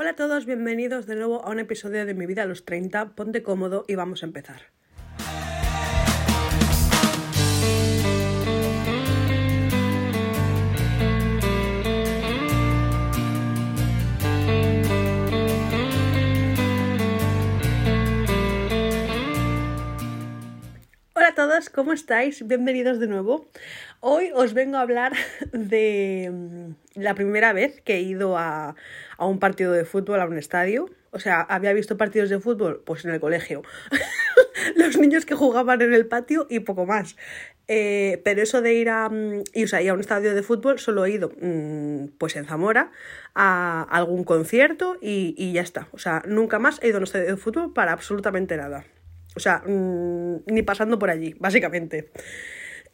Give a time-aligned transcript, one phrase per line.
[0.00, 3.16] Hola a todos, bienvenidos de nuevo a un episodio de Mi vida a los 30.
[3.16, 4.77] Ponte cómodo y vamos a empezar.
[21.38, 22.44] Todos, ¿cómo estáis?
[22.44, 23.46] Bienvenidos de nuevo.
[24.00, 25.12] Hoy os vengo a hablar
[25.52, 28.74] de mm, la primera vez que he ido a,
[29.20, 30.90] un partido de fútbol, a un estadio.
[31.12, 33.62] O sea, había visto partidos de fútbol, pues en el colegio.
[34.74, 37.14] Los niños que jugaban en el patio y poco más.
[37.68, 40.80] Eh, pero eso de ir a, mm, o sea, ir a un estadio de fútbol
[40.80, 42.90] solo he ido mm, pues en Zamora
[43.36, 45.86] a algún concierto y, y ya está.
[45.92, 48.84] O sea, nunca más he ido a un estadio de fútbol para absolutamente nada.
[49.38, 52.10] O sea, mmm, ni pasando por allí, básicamente.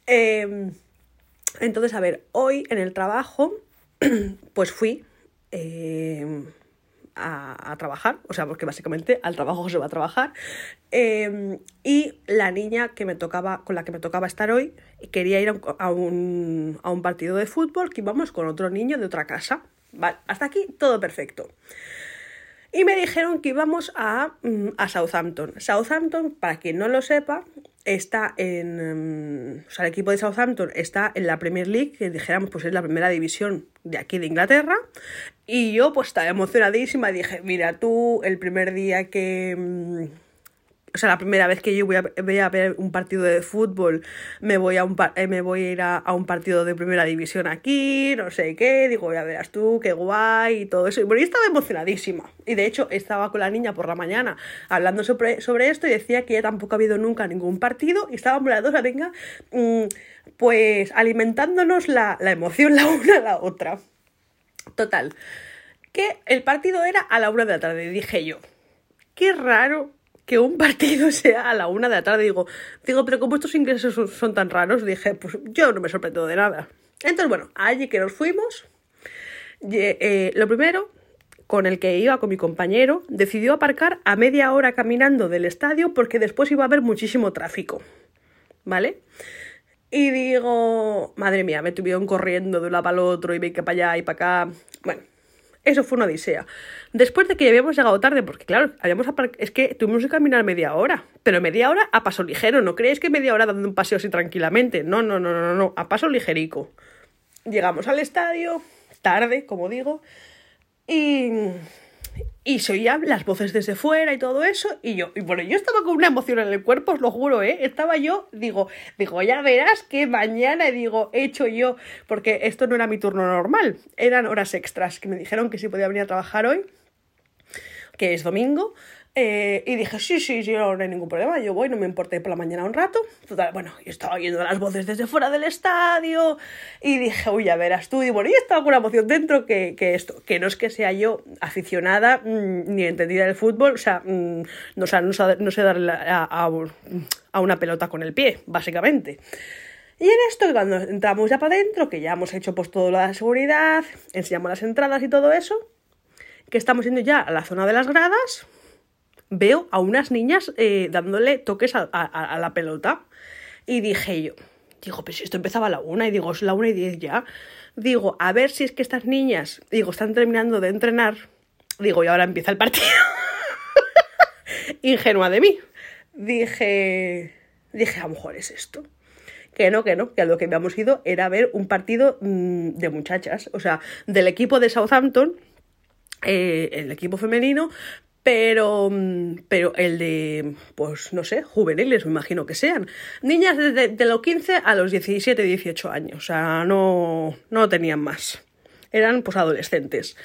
[0.06, 0.70] Eh,
[1.58, 3.54] entonces, a ver, hoy en el trabajo,
[4.52, 5.06] pues fui
[5.52, 6.44] eh,
[7.16, 10.34] a, trabajar, o sea, porque básicamente al trabajo se va a trabajar.
[10.90, 14.74] Eh, y la niña que me tocaba, con la que me tocaba estar hoy,
[15.12, 19.06] quería ir a un, a un partido de fútbol que íbamos con otro niño de
[19.06, 19.62] otra casa.
[19.92, 21.48] Vale, hasta aquí todo perfecto.
[22.74, 25.54] Y me dijeron que íbamos a, mm, a Southampton.
[25.58, 27.44] Southampton, para quien no lo sepa,
[27.84, 29.64] está en.
[29.68, 32.72] O sea, el equipo de Southampton está en la Premier League, que dijéramos, pues es
[32.72, 34.74] la primera división de aquí de Inglaterra.
[35.46, 37.12] Y yo, pues estaba emocionadísima.
[37.12, 40.23] Dije, mira, tú, el primer día que mm,
[40.94, 44.04] o sea, la primera vez que yo voy a, ver un partido de fútbol,
[44.40, 44.96] me voy a, un,
[45.28, 49.12] me voy a ir a, un partido de primera división aquí, no sé qué, digo,
[49.12, 51.00] ya verás tú, qué guay y todo eso.
[51.00, 52.30] Y bueno, yo estaba emocionadísima.
[52.46, 54.36] Y de hecho, estaba con la niña por la mañana
[54.68, 58.14] hablando sobre, sobre esto y decía que ella tampoco ha habido nunca ningún partido y
[58.14, 59.10] estábamos las dos, venga,
[59.50, 59.86] mmm,
[60.36, 63.80] pues alimentándonos la, la emoción la una a la otra.
[64.76, 65.12] Total,
[65.90, 68.38] que el partido era a la una de la tarde, dije yo.
[69.16, 69.93] Qué raro
[70.26, 72.24] que un partido sea a la una de la tarde.
[72.24, 72.46] Digo,
[72.86, 76.36] digo, pero como estos ingresos son, tan raros, dije, pues yo no me sorprendo de
[76.36, 76.68] nada.
[77.02, 78.66] Entonces, bueno, allí que nos fuimos,
[79.60, 80.90] eh, lo primero,
[81.46, 85.92] con el que iba con mi compañero, decidió aparcar a media hora caminando del estadio
[85.92, 87.82] porque después iba a haber muchísimo tráfico.
[88.64, 89.02] ¿Vale?
[89.90, 93.52] Y digo, madre mía, me tuvieron corriendo de un lado para el otro y ve
[93.52, 94.52] que para allá y para acá.
[94.82, 95.02] Bueno,
[95.64, 96.46] eso fue una odisea.
[96.92, 99.06] Después de que habíamos llegado tarde, porque claro, habíamos
[99.38, 103.00] es que tuvimos que caminar media hora, pero media hora a paso ligero, no creéis
[103.00, 106.08] que media hora dando un paseo así tranquilamente, no, no, no, no, no, a paso
[106.08, 106.70] ligerico.
[107.44, 108.62] Llegamos al estadio,
[109.02, 110.02] tarde, como digo,
[110.86, 111.30] y,
[112.44, 115.56] y se oían las voces desde fuera y todo eso, y yo, y bueno, yo
[115.56, 117.58] estaba con una emoción en el cuerpo, os lo juro, ¿eh?
[117.62, 121.76] Estaba yo, digo, digo, ya verás que mañana, digo, he hecho yo,
[122.06, 125.68] porque esto no era mi turno normal, eran horas extras, que me dijeron que sí
[125.68, 126.66] podía venir a trabajar hoy,
[127.96, 128.74] que es domingo,
[129.16, 131.86] eh, y dije, sí, sí, sí, no, no, hay ningún problema, yo voy, no me
[131.86, 133.00] importa ir por la mañana un rato.
[133.28, 136.38] Total, bueno, yo estaba oyendo las voces desde fuera del estadio
[136.82, 138.02] y dije, uy, ya verás tú.
[138.02, 140.68] Y bueno, y estaba con una emoción dentro que, que esto, que no es que
[140.68, 144.42] sea yo aficionada mmm, ni entendida del fútbol, o sea, mmm,
[144.76, 146.50] no, o sea, no, no sé darle a, a,
[147.32, 149.20] a una pelota con el pie, básicamente.
[150.00, 153.14] Y en esto, cuando entramos ya para adentro, que ya hemos hecho pues toda la
[153.14, 155.54] seguridad, enseñamos las entradas y todo eso,
[156.50, 158.46] que estamos yendo ya a la zona de las gradas,
[159.30, 163.02] veo a unas niñas eh, dándole toques a, la pelota.
[163.66, 164.34] Y dije yo,
[164.82, 167.24] digo, si esto empezaba a la una, y digo, es la una y diez ya.
[167.76, 171.16] Digo, a ver si es que estas niñas, digo, están terminando de entrenar.
[171.78, 172.86] Digo, y ahora empieza el partido.
[174.82, 175.58] Ingenua de mí.
[176.12, 177.32] Dije,
[177.72, 178.84] dije, a lo mejor es esto.
[179.54, 182.70] Que no, que no, que a lo que habíamos ido era ver un partido mmm,
[182.70, 185.36] de muchachas, o sea, del equipo de Southampton,
[186.22, 187.70] eh, el equipo femenino,
[188.24, 188.90] pero,
[189.48, 192.88] pero el de, pues no sé, juveniles, me imagino que sean.
[193.20, 198.42] Niñas de los 15 a los 17, 18 años, o sea, no, no tenían más.
[198.90, 200.16] Eran pues adolescentes.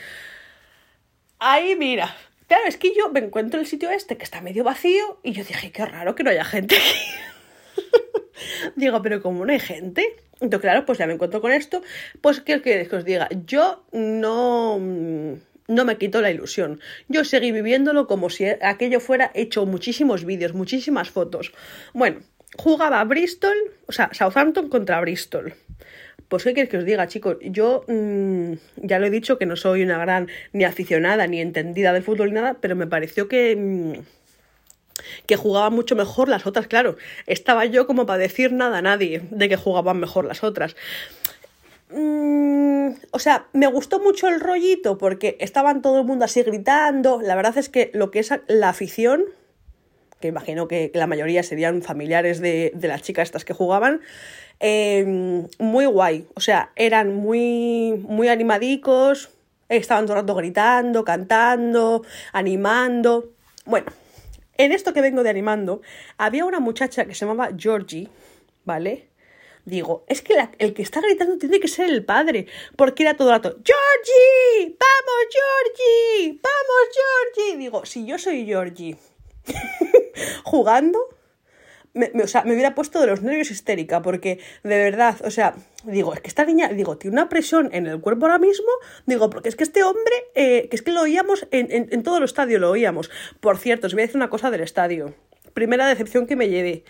[1.39, 2.15] Ahí, mira,
[2.47, 5.33] claro, es que yo me encuentro en el sitio este que está medio vacío y
[5.33, 7.85] yo dije, qué raro que no haya gente aquí.
[8.77, 11.81] Digo, pero como no hay gente, entonces claro, pues ya me encuentro con esto,
[12.21, 13.27] pues ¿qué queréis que os diga?
[13.45, 14.79] Yo no
[15.69, 16.81] no me quitó la ilusión.
[17.07, 21.53] Yo seguí viviéndolo como si aquello fuera hecho muchísimos vídeos, muchísimas fotos.
[21.93, 22.19] Bueno,
[22.57, 23.55] jugaba Bristol,
[23.87, 25.53] o sea, Southampton contra Bristol.
[26.27, 27.37] Pues, ¿qué quieres que os diga, chicos?
[27.41, 31.93] Yo mm, ya lo he dicho que no soy una gran ni aficionada ni entendida
[31.93, 33.55] del fútbol ni nada, pero me pareció que.
[33.55, 33.93] Mm,
[35.25, 36.97] que jugaban mucho mejor las otras, claro.
[37.25, 40.75] Estaba yo como para decir nada a nadie de que jugaban mejor las otras.
[41.89, 47.21] Mm, o sea, me gustó mucho el rollito porque estaban todo el mundo así gritando.
[47.21, 49.25] La verdad es que lo que es la afición,
[50.19, 54.01] que imagino que la mayoría serían familiares de, las chicas estas que jugaban,
[54.59, 56.27] em, muy guay.
[56.35, 59.31] O sea, eran muy, muy animadicos,
[59.69, 62.03] estaban todo el rato gritando, cantando,
[62.33, 63.31] animando.
[63.65, 63.91] Bueno,
[64.57, 65.81] en esto que vengo de animando,
[66.17, 68.09] había una muchacha que se llamaba Georgie,
[68.65, 69.08] ¿vale?
[69.69, 73.29] Digo, es que el que está gritando tiene que ser el padre, porque era todo
[73.29, 77.57] el rato, Georgie, vamos Georgie, vamos Georgie.
[77.57, 78.97] Digo, si yo soy Georgie
[80.43, 80.99] jugando,
[81.93, 85.55] me, o sea, me hubiera puesto de los nervios histérica, porque de verdad, o sea,
[85.83, 88.69] digo, es que esta niña, digo, tiene una presión en el cuerpo ahora mismo,
[89.05, 92.17] digo, porque es que este hombre, eh, que es que lo oíamos en, en todo
[92.17, 93.09] el estadio, lo oíamos.
[93.39, 95.13] Por cierto, os voy a decir una cosa del estadio.
[95.53, 96.83] Primera decepción que me llevé.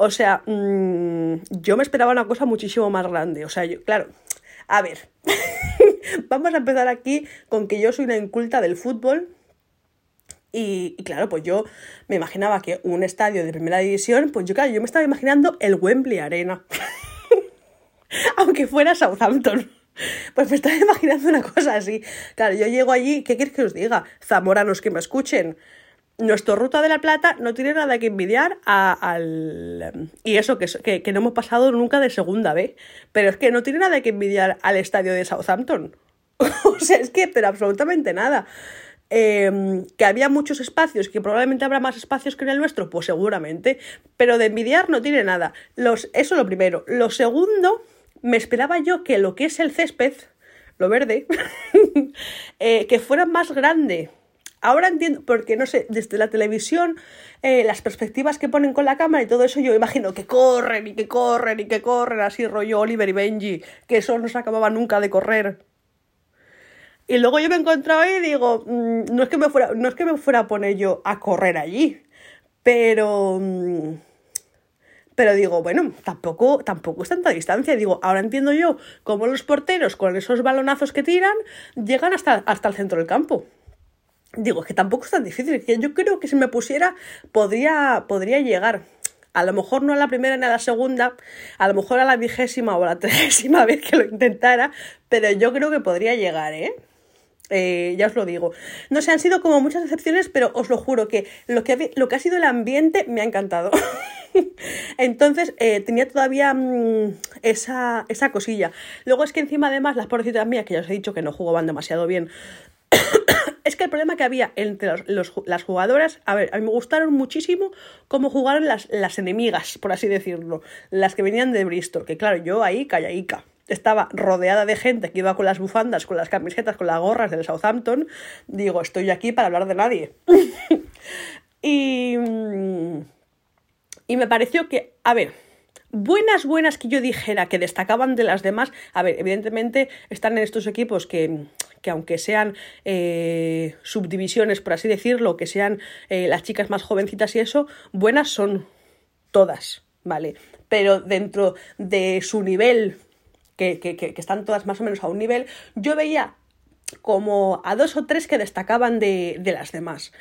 [0.00, 3.44] O sea, mm, yo me esperaba una cosa muchísimo más grande.
[3.44, 4.08] O sea, yo, claro,
[4.68, 5.08] a ver,
[6.28, 9.28] vamos a empezar aquí con que yo soy una inculta del fútbol.
[10.52, 11.64] Y, claro, pues yo
[12.06, 15.56] me imaginaba que un estadio de primera división, pues yo, claro, yo me estaba imaginando
[15.58, 16.64] el Wembley Arena.
[18.36, 19.68] Aunque fuera Southampton.
[20.34, 22.04] Pues me estaba imaginando una cosa así.
[22.36, 24.04] Claro, yo llego allí, ¿qué quieres que os diga?
[24.24, 25.56] Zamoranos que me escuchen
[26.18, 30.10] nuestro Ruta de la Plata no tiene nada que envidiar al...
[30.24, 32.74] Y eso, que, que, no hemos pasado nunca de segunda vez.
[33.12, 35.96] Pero es que no tiene nada que envidiar al estadio de Southampton.
[36.38, 38.46] o sea, es que, pero absolutamente nada.
[39.10, 43.06] Em, que había muchos espacios, que probablemente habrá más espacios que en el nuestro, pues
[43.06, 43.78] seguramente.
[44.16, 45.52] Pero de envidiar no tiene nada.
[45.76, 46.84] Los, eso lo primero.
[46.88, 47.82] Lo segundo,
[48.22, 50.14] me esperaba yo que lo que es el césped,
[50.78, 51.26] lo verde,
[52.58, 54.10] eh, que fuera más grande
[54.60, 56.96] Ahora entiendo, porque no sé, desde la televisión,
[57.42, 60.86] eh, las perspectivas que ponen con la cámara y todo eso, yo imagino que corren
[60.88, 64.38] y que corren y que corren, así rollo Oliver y Benji, que eso no se
[64.38, 65.64] acababa nunca de correr.
[67.06, 69.88] Y luego yo me encontrado ahí y digo, mm, no, es que me fuera, no
[69.88, 72.02] es que me fuera a poner yo a correr allí,
[72.62, 73.38] pero...
[73.40, 73.94] Mm,
[75.14, 77.74] pero digo, bueno, tampoco, tampoco es tanta distancia.
[77.74, 81.34] Digo, ahora entiendo yo cómo los porteros con esos balonazos que tiran
[81.74, 83.44] llegan hasta, hasta el centro del campo.
[84.40, 86.94] Digo, es que tampoco es tan difícil, que yo creo que si me pusiera
[87.32, 88.82] podría, podría llegar.
[89.32, 91.16] A lo mejor no a la primera ni a la segunda,
[91.58, 94.70] a lo mejor a la vigésima o a la trigésima vez que lo intentara,
[95.08, 96.72] pero yo creo que podría llegar, ¿eh?
[97.50, 97.96] ¿eh?
[97.98, 98.52] ya os lo digo.
[98.90, 102.08] No sé, han sido como muchas excepciones, pero os lo juro que lo que, lo
[102.08, 103.72] que ha sido el ambiente me ha encantado.
[104.98, 108.70] Entonces eh, tenía todavía mm, esa, esa cosilla.
[109.04, 111.32] Luego es que encima además las pobrecitas mías, que ya os he dicho que no
[111.32, 112.30] jugaban demasiado bien,
[113.68, 117.12] es que el problema que había entre las jugadoras, a ver, a mí me gustaron
[117.12, 117.70] muchísimo
[118.08, 122.38] cómo jugaron las, las enemigas, por así decirlo, las que venían de Bristol, que claro,
[122.38, 123.44] yo ahí callaica.
[123.66, 127.30] Estaba rodeada de gente que iba con las bufandas, con las camisetas, con las gorras
[127.30, 128.08] del Southampton.
[128.46, 130.14] Digo, estoy aquí para hablar de nadie.
[131.62, 132.14] y,
[134.06, 135.34] y me pareció que, a ver,
[135.90, 138.72] buenas, buenas que yo dijera que destacaban de las demás.
[138.94, 141.44] A ver, evidentemente están en estos equipos que,
[141.82, 147.34] que aunque sean eh, subdivisiones, por así decirlo, que sean eh, las chicas más jovencitas
[147.36, 148.66] y eso, buenas son
[149.30, 150.34] todas, ¿vale?
[150.68, 152.98] Pero dentro de su nivel,
[153.56, 156.34] que, que, que están todas más o menos a un nivel, yo veía
[157.02, 160.12] como a dos o tres que destacaban de, de las demás.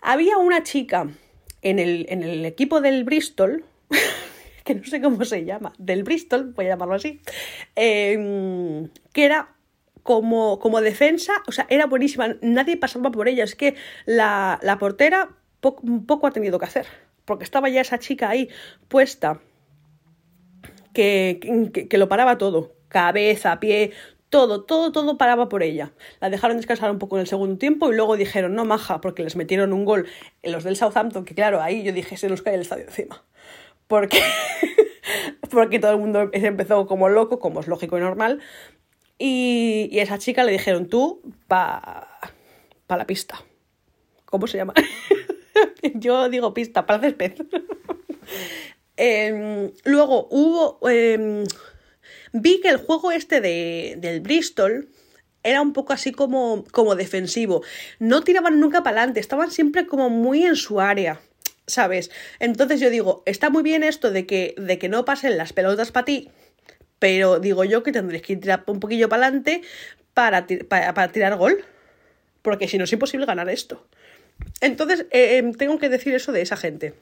[0.00, 1.08] Había una chica
[1.62, 3.64] en el, en el equipo del Bristol,
[4.64, 7.20] que no sé cómo se llama, del Bristol, voy a llamarlo así,
[7.76, 9.53] eh, que era
[10.04, 13.74] como, como defensa, o sea, era buenísima, nadie pasaba por ella, es que
[14.06, 15.30] la, la portera
[15.72, 16.86] poco, ha tenido que hacer,
[17.24, 18.48] porque estaba ya esa chica ahí
[18.88, 19.40] puesta
[20.92, 21.40] que,
[21.88, 23.92] que, lo paraba todo, cabeza, pie,
[24.28, 25.92] todo, todo, todo paraba por ella.
[26.20, 29.22] La dejaron descansar un poco en el segundo tiempo y luego dijeron, no, maja, porque
[29.22, 30.06] les metieron un gol
[30.42, 33.24] en los del Southampton, que claro, ahí yo dije, se nos cae el estadio encima.
[33.86, 34.20] Porque,
[35.50, 38.40] porque todo el mundo empezó como loco, como es lógico y normal,
[39.18, 42.08] y, y a esa chica le dijeron, tú, para
[42.86, 43.42] pa la pista.
[44.24, 44.74] ¿Cómo se llama?
[45.94, 47.46] Yo digo pista, para el césped.
[48.96, 50.78] eh, luego hubo...
[50.88, 51.44] Eh,
[52.32, 54.88] vi que el juego este de, del Bristol
[55.42, 57.62] era un poco así como, como defensivo.
[57.98, 61.20] No tiraban nunca para adelante, estaban siempre como muy en su área.
[61.66, 62.10] ¿Sabes?
[62.40, 65.92] Entonces yo digo, está muy bien esto de que, de que no pasen las pelotas
[65.92, 66.30] para ti,
[67.04, 69.60] pero digo yo que tendréis que tirar un poquillo para adelante
[70.14, 71.62] para, para, tirar gol,
[72.40, 73.86] porque si no es imposible ganar esto.
[74.62, 76.94] Entonces, eh, em, tengo que decir eso de esa gente.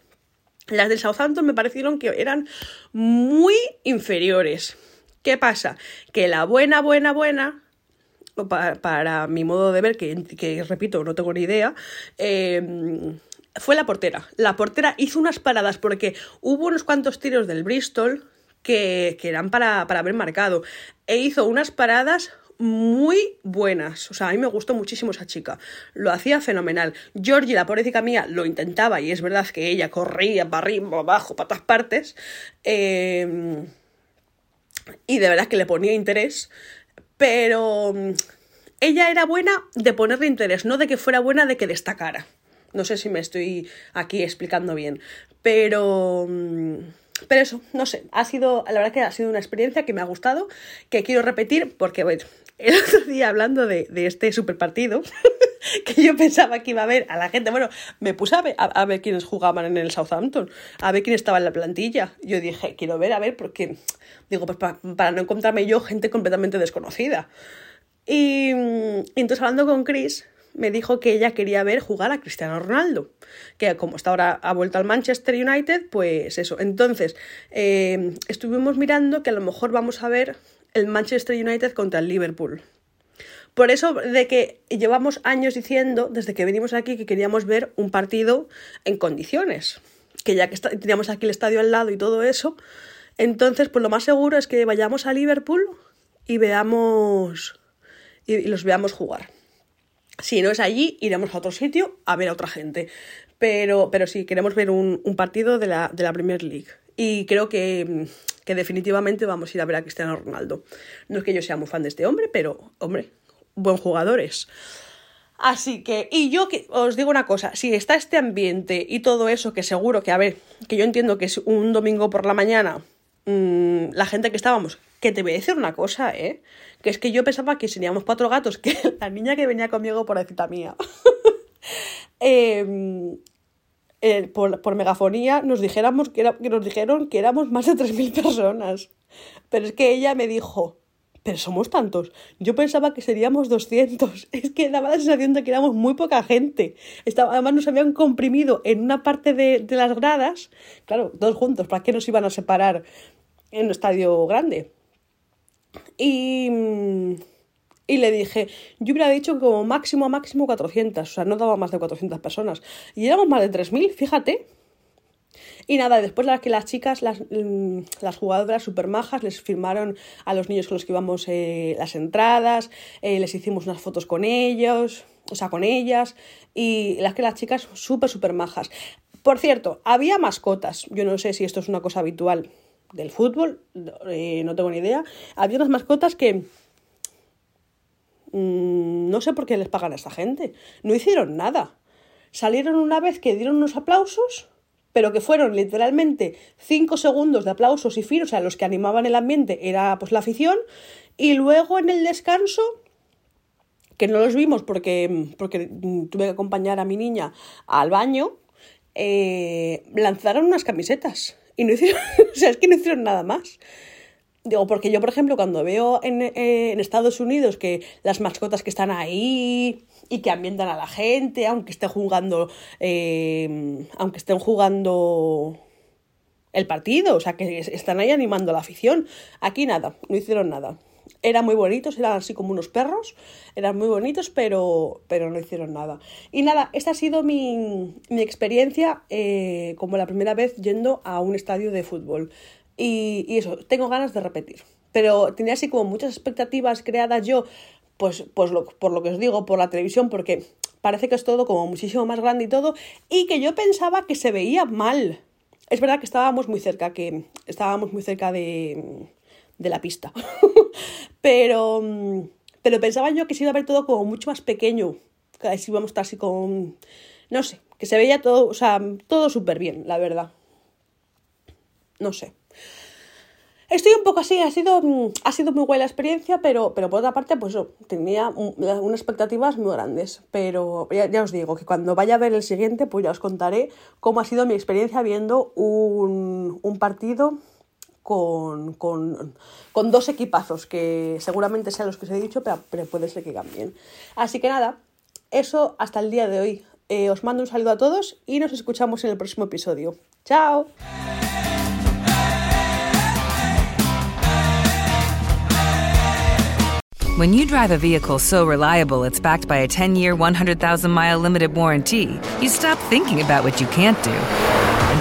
[0.66, 2.48] Las del Southampton me parecieron que eran
[2.92, 3.54] muy
[3.84, 4.76] inferiores.
[5.22, 5.76] ¿Qué pasa?
[6.12, 7.62] Que la buena, buena, buena,
[8.80, 11.76] para, mi modo de ver, que, repito, no tengo ni idea,
[12.18, 13.20] em,
[13.54, 14.28] fue la portera.
[14.36, 18.32] La portera hizo unas paradas porque hubo unos cuantos tiros del Bristol
[18.62, 20.62] que, eran para, para haber marcado.
[21.06, 24.10] E hizo unas paradas muy buenas.
[24.10, 25.58] O sea, a mí me gustó muchísimo esa chica.
[25.94, 26.94] Lo hacía fenomenal.
[27.20, 31.34] Georgie, la pobrecita mía, lo intentaba y es verdad que ella corría para arriba, abajo,
[31.34, 32.16] para todas partes.
[32.62, 33.66] Eh,
[35.06, 36.50] y de verdad que le ponía interés.
[37.16, 38.12] Pero mm,
[38.80, 42.26] ella era buena de ponerle interés, no de que fuera buena de que destacara.
[42.72, 45.00] No sé si me estoy aquí explicando bien.
[45.42, 46.28] Pero...
[47.28, 50.00] Pero eso, no sé, ha sido, la verdad que ha sido una experiencia que me
[50.00, 50.48] ha gustado,
[50.88, 52.22] que quiero repetir, porque bueno,
[52.58, 55.02] el otro día hablando de, este super partido,
[55.86, 57.68] que yo pensaba que iba a ver a la gente, bueno,
[58.00, 60.50] me puse a ver, a, ver quiénes jugaban en el Southampton,
[60.80, 62.14] a ver quién estaba en la plantilla.
[62.22, 63.76] Yo dije, quiero ver, a ver, porque,
[64.30, 67.28] digo, pues para, no encontrarme yo gente completamente desconocida.
[68.06, 73.10] Y, entonces hablando con Chris, me dijo que ella quería ver jugar a Cristiano Ronaldo,
[73.58, 76.58] que como está ahora ha vuelto al Manchester United, pues eso.
[76.60, 77.16] Entonces,
[77.50, 80.36] eh, estuvimos mirando que a lo mejor vamos a ver
[80.74, 82.62] el Manchester United contra el Liverpool.
[83.54, 87.90] Por eso de que llevamos años diciendo, desde que venimos aquí, que queríamos ver un
[87.90, 88.48] partido
[88.84, 89.80] en condiciones.
[90.24, 92.56] Que ya que teníamos aquí el estadio al lado y todo eso,
[93.18, 95.66] entonces pues lo más seguro es que vayamos a Liverpool
[96.26, 97.60] y veamos
[98.26, 99.28] y, los veamos jugar.
[100.22, 102.88] Si no es allí, iremos a otro sitio a ver a otra gente.
[103.38, 106.68] Pero, pero sí, queremos ver un, partido de la, de la Premier League.
[106.96, 108.06] Y creo que
[108.44, 110.64] que definitivamente vamos a ir a ver a Cristiano Ronaldo.
[111.08, 113.10] No es que yo sea muy fan de este hombre, pero, hombre,
[113.54, 114.48] buen jugador es.
[115.38, 119.28] Así que, y yo que, os digo una cosa, si está este ambiente y todo
[119.28, 120.36] eso, que seguro que, a ver,
[120.68, 122.80] que yo entiendo que es un domingo por la mañana,
[123.26, 126.42] mmm, la gente que estábamos, que te voy a decir una cosa, ¿eh?
[126.80, 130.06] Que es que yo pensaba que seríamos cuatro gatos, que la niña que venía conmigo
[130.06, 130.76] por cita mía.
[132.20, 133.18] eh,
[134.00, 138.90] eh, por, megafonía nos, dijéramos que, nos dijeron que éramos más de 3.000 personas.
[139.50, 140.78] Pero es que ella me dijo,
[141.24, 142.12] pero somos tantos.
[142.38, 144.28] Yo pensaba que seríamos 200.
[144.32, 146.76] Es que daba la sensación de que éramos muy poca gente.
[147.04, 150.50] Estaba, además nos habían comprimido en una parte de, de las gradas.
[150.84, 151.66] Claro, todos juntos.
[151.66, 152.84] ¿Para qué nos iban a separar
[153.50, 154.70] en un estadio grande?
[155.96, 156.50] Y
[157.86, 158.48] y le dije,
[158.78, 162.62] yo hubiera dicho como máximo, máximo 400, o sea, no daba más de 400 personas.
[162.94, 164.46] Y éramos más de 3.000, fíjate.
[165.66, 169.96] Y nada, después la que las chicas, las, mm, las jugadoras super majas, les firmaron
[170.24, 172.70] a los niños con los que íbamos eh, las entradas,
[173.02, 176.16] eh, les hicimos unas fotos con ellos, o sea, con ellas,
[176.54, 178.70] y las que las chicas súper, súper majas.
[179.22, 182.50] Por cierto, había mascotas, yo no sé si esto es una cosa habitual
[182.92, 183.60] del fútbol,
[184.08, 185.04] eh, no tengo ni idea,
[185.36, 186.44] había unas mascotas que
[188.32, 190.54] Mm, no sé por qué les pagan a esta gente.
[190.82, 191.78] No hicieron nada.
[192.32, 194.48] Salieron una vez que dieron unos aplausos,
[194.92, 199.06] pero que fueron literalmente cinco segundos de aplausos y fin, o sea, los que animaban
[199.06, 200.56] el ambiente era pues la afición,
[201.16, 202.62] y luego en el descanso,
[203.98, 205.70] que no los vimos porque, porque
[206.10, 207.34] tuve que acompañar a mi niña
[207.66, 208.38] al baño,
[208.94, 211.36] eh, lanzaron unas camisetas.
[211.56, 212.00] Y no hicieron,
[212.32, 213.58] o sea, es que no hicieron nada más.
[214.44, 218.64] Digo, porque yo, por ejemplo, cuando veo en, eh, en, Estados Unidos que las mascotas
[218.64, 224.40] que están ahí y que ambientan a la gente, aunque estén jugando, eh, aunque estén
[224.40, 225.60] jugando
[226.52, 229.06] el partido, o sea, que están ahí animando a la afición.
[229.40, 230.76] Aquí nada, no hicieron nada.
[231.22, 233.14] Eran muy bonitos, eran así como unos perros,
[233.54, 236.00] eran muy bonitos, pero, pero no hicieron nada.
[236.32, 241.20] Y nada, esta ha sido mi, mi experiencia eh, como la primera vez yendo a
[241.20, 242.30] un estadio de fútbol.
[242.76, 244.62] Y, eso, tengo ganas de repetir.
[244.90, 247.44] Pero tenía así como muchas expectativas creadas yo,
[247.96, 250.44] pues, pues por lo que os digo, por la televisión, porque
[250.80, 252.74] parece que es todo como muchísimo más grande y todo,
[253.08, 255.20] y que yo pensaba que se veía mal.
[255.70, 259.06] Es verdad que estábamos muy cerca, que estábamos muy cerca de,
[259.58, 260.12] de la pista.
[261.20, 261.82] pero,
[262.62, 264.96] pero pensaba yo que se iba a ver todo como mucho más pequeño.
[265.40, 266.76] Que si íbamos a estar así con.
[267.30, 270.32] No sé, que se veía todo, o sea, todo súper bien, la verdad.
[271.98, 272.34] No sé.
[273.72, 276.90] Estoy un poco así, ha sido, mm, ha sido muy buena la experiencia, pero, pero
[276.90, 280.22] por otra parte, pues yo tenía unas expectativas muy grandes.
[280.30, 283.70] Pero ya, os digo que cuando vaya a ver el siguiente, pues ya os contaré
[283.98, 287.38] cómo ha sido mi experiencia viendo un, un partido
[288.02, 289.34] con, con,
[289.72, 293.22] con, dos equipazos, que seguramente sean los que os he dicho, pero, pero puede ser
[293.22, 293.74] que cambien.
[294.16, 294.78] Así que nada,
[295.30, 296.64] eso hasta el día de hoy.
[296.88, 299.94] Eh, os mando un saludo a todos y nos escuchamos en el próximo episodio.
[300.24, 300.66] ¡Chao!
[307.18, 311.18] When you drive a vehicle so reliable it's backed by a 10 year, 100,000 mile
[311.18, 314.71] limited warranty, you stop thinking about what you can't do